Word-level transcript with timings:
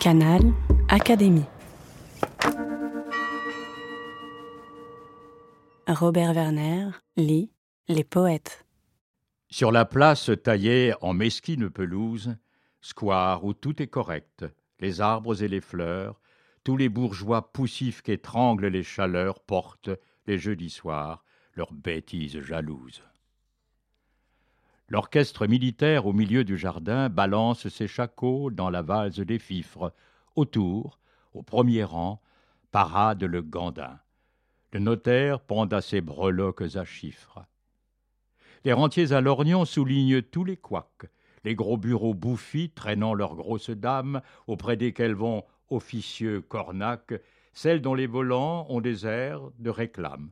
Canal 0.00 0.40
Académie. 0.88 1.44
Robert 5.86 6.32
Werner 6.32 6.88
lit 7.18 7.52
Les 7.86 8.02
poètes. 8.02 8.64
Sur 9.50 9.70
la 9.70 9.84
place 9.84 10.30
taillée 10.42 10.94
en 11.02 11.12
mesquine 11.12 11.68
pelouse, 11.68 12.34
square 12.80 13.44
où 13.44 13.52
tout 13.52 13.82
est 13.82 13.88
correct, 13.88 14.46
les 14.78 15.02
arbres 15.02 15.42
et 15.42 15.48
les 15.48 15.60
fleurs, 15.60 16.18
tous 16.64 16.78
les 16.78 16.88
bourgeois 16.88 17.52
poussifs 17.52 18.00
qu'étranglent 18.00 18.68
les 18.68 18.82
chaleurs 18.82 19.40
portent, 19.40 19.90
les 20.26 20.38
jeudis 20.38 20.70
soirs, 20.70 21.26
leurs 21.52 21.74
bêtises 21.74 22.40
jalouses. 22.40 23.02
L'orchestre 24.90 25.46
militaire 25.46 26.06
au 26.06 26.12
milieu 26.12 26.42
du 26.42 26.58
jardin 26.58 27.08
balance 27.08 27.68
ses 27.68 27.86
shakos 27.86 28.50
dans 28.50 28.70
la 28.70 28.82
valse 28.82 29.20
des 29.20 29.38
fifres. 29.38 29.94
Autour, 30.34 30.98
au 31.32 31.44
premier 31.44 31.84
rang, 31.84 32.20
parade 32.72 33.22
le 33.22 33.40
gandin. 33.40 34.00
Le 34.72 34.80
notaire 34.80 35.38
pend 35.38 35.66
à 35.66 35.80
ses 35.80 36.00
breloques 36.00 36.74
à 36.74 36.84
chiffres. 36.84 37.44
Les 38.64 38.72
rentiers 38.72 39.12
à 39.12 39.20
lorgnon 39.20 39.64
soulignent 39.64 40.22
tous 40.22 40.44
les 40.44 40.56
couacs, 40.56 41.08
les 41.44 41.54
gros 41.54 41.76
bureaux 41.76 42.14
bouffis 42.14 42.70
traînant 42.70 43.14
leurs 43.14 43.36
grosses 43.36 43.70
dames, 43.70 44.20
auprès 44.48 44.76
desquels 44.76 45.14
vont 45.14 45.44
officieux 45.70 46.40
cornacs, 46.40 47.14
celles 47.52 47.80
dont 47.80 47.94
les 47.94 48.08
volants 48.08 48.66
ont 48.68 48.80
des 48.80 49.06
airs 49.06 49.52
de 49.60 49.70
réclame. 49.70 50.30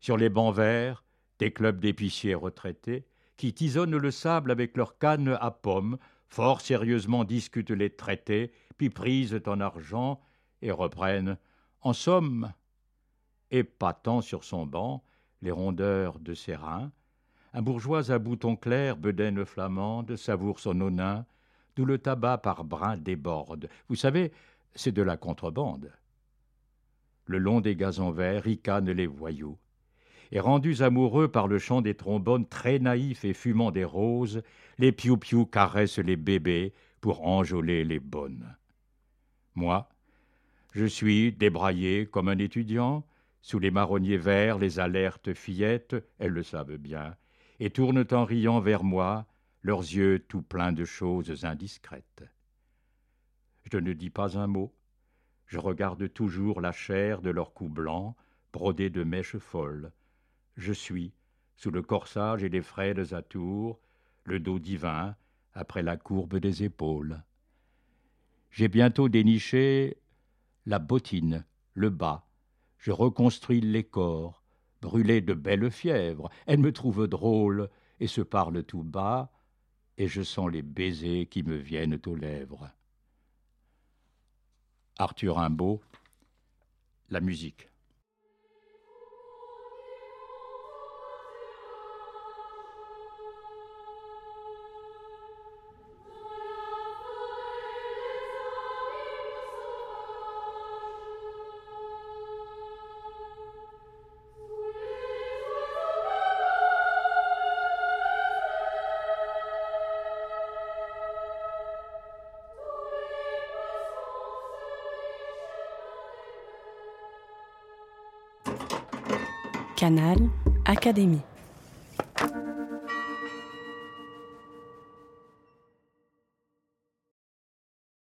Sur 0.00 0.16
les 0.16 0.28
bancs 0.28 0.54
verts, 0.54 1.04
des 1.38 1.52
clubs 1.52 1.80
d'épiciers 1.80 2.34
retraités, 2.34 3.06
qui 3.36 3.52
tisonnent 3.52 3.96
le 3.96 4.10
sable 4.10 4.50
avec 4.50 4.76
leurs 4.76 4.98
cannes 4.98 5.36
à 5.40 5.50
pommes, 5.50 5.98
fort 6.28 6.60
sérieusement 6.60 7.24
discutent 7.24 7.70
les 7.70 7.90
traités, 7.90 8.52
puis 8.76 8.90
prisent 8.90 9.40
en 9.46 9.60
argent 9.60 10.20
et 10.62 10.70
reprennent. 10.70 11.38
En 11.80 11.92
somme, 11.92 12.52
épatant 13.50 14.20
sur 14.20 14.44
son 14.44 14.66
banc 14.66 15.04
les 15.42 15.50
rondeurs 15.50 16.18
de 16.18 16.34
ses 16.34 16.54
reins, 16.54 16.90
un 17.52 17.62
bourgeois 17.62 18.10
à 18.10 18.18
boutons 18.18 18.56
clairs, 18.56 18.96
bedaine 18.96 19.44
flamande, 19.44 20.16
savoure 20.16 20.58
son 20.58 20.80
onin, 20.80 21.24
d'où 21.76 21.84
le 21.84 21.98
tabac 21.98 22.38
par 22.38 22.64
brins 22.64 22.96
déborde. 22.96 23.68
Vous 23.88 23.96
savez, 23.96 24.32
c'est 24.74 24.92
de 24.92 25.02
la 25.02 25.16
contrebande. 25.16 25.92
Le 27.26 27.38
long 27.38 27.60
des 27.60 27.76
gazons 27.76 28.10
verts 28.10 28.42
ricanent 28.42 28.90
les 28.90 29.06
voyous 29.06 29.58
et 30.34 30.40
rendus 30.40 30.82
amoureux 30.82 31.28
par 31.28 31.46
le 31.46 31.58
chant 31.58 31.80
des 31.80 31.94
trombones 31.94 32.46
très 32.46 32.80
naïfs 32.80 33.24
et 33.24 33.32
fumant 33.32 33.70
des 33.70 33.84
roses, 33.84 34.42
les 34.78 34.90
piou-piou 34.90 35.46
caressent 35.46 36.00
les 36.00 36.16
bébés 36.16 36.74
pour 37.00 37.24
enjôler 37.24 37.84
les 37.84 38.00
bonnes. 38.00 38.56
Moi, 39.54 39.88
je 40.72 40.86
suis 40.86 41.32
débraillé 41.32 42.06
comme 42.06 42.28
un 42.28 42.38
étudiant, 42.38 43.06
sous 43.42 43.60
les 43.60 43.70
marronniers 43.70 44.16
verts, 44.16 44.58
les 44.58 44.80
alertes 44.80 45.34
fillettes, 45.34 45.94
elles 46.18 46.32
le 46.32 46.42
savent 46.42 46.78
bien, 46.78 47.14
et 47.60 47.70
tournent 47.70 48.04
en 48.10 48.24
riant 48.24 48.58
vers 48.58 48.82
moi, 48.82 49.26
leurs 49.62 49.82
yeux 49.82 50.18
tout 50.18 50.42
pleins 50.42 50.72
de 50.72 50.84
choses 50.84 51.44
indiscrètes. 51.44 52.24
Je 53.70 53.78
ne 53.78 53.92
dis 53.92 54.10
pas 54.10 54.36
un 54.36 54.48
mot, 54.48 54.74
je 55.46 55.58
regarde 55.58 56.12
toujours 56.12 56.60
la 56.60 56.72
chair 56.72 57.22
de 57.22 57.30
leurs 57.30 57.54
cou 57.54 57.68
blancs, 57.68 58.16
brodés 58.52 58.90
de 58.90 59.04
mèches 59.04 59.38
folles, 59.38 59.92
je 60.56 60.72
suis, 60.72 61.12
sous 61.56 61.70
le 61.70 61.82
corsage 61.82 62.44
et 62.44 62.48
les 62.48 62.62
frêles 62.62 63.14
atours, 63.14 63.80
le 64.24 64.40
dos 64.40 64.58
divin, 64.58 65.16
après 65.52 65.82
la 65.82 65.96
courbe 65.96 66.36
des 66.36 66.64
épaules. 66.64 67.22
J'ai 68.50 68.68
bientôt 68.68 69.08
déniché 69.08 69.98
la 70.66 70.78
bottine, 70.78 71.44
le 71.74 71.90
bas. 71.90 72.26
Je 72.78 72.90
reconstruis 72.90 73.60
les 73.60 73.84
corps, 73.84 74.42
brûlés 74.80 75.20
de 75.20 75.34
belle 75.34 75.70
fièvre. 75.70 76.30
Elle 76.46 76.60
me 76.60 76.72
trouve 76.72 77.06
drôle 77.06 77.68
et 78.00 78.06
se 78.06 78.20
parle 78.20 78.62
tout 78.64 78.82
bas, 78.82 79.30
et 79.96 80.08
je 80.08 80.22
sens 80.22 80.50
les 80.50 80.62
baisers 80.62 81.28
qui 81.28 81.42
me 81.42 81.56
viennent 81.56 82.00
aux 82.06 82.16
lèvres. 82.16 82.70
Arthur 84.98 85.36
Rimbaud, 85.36 85.80
la 87.10 87.20
musique. 87.20 87.68
Canal 119.76 120.16
Académie. 120.64 121.33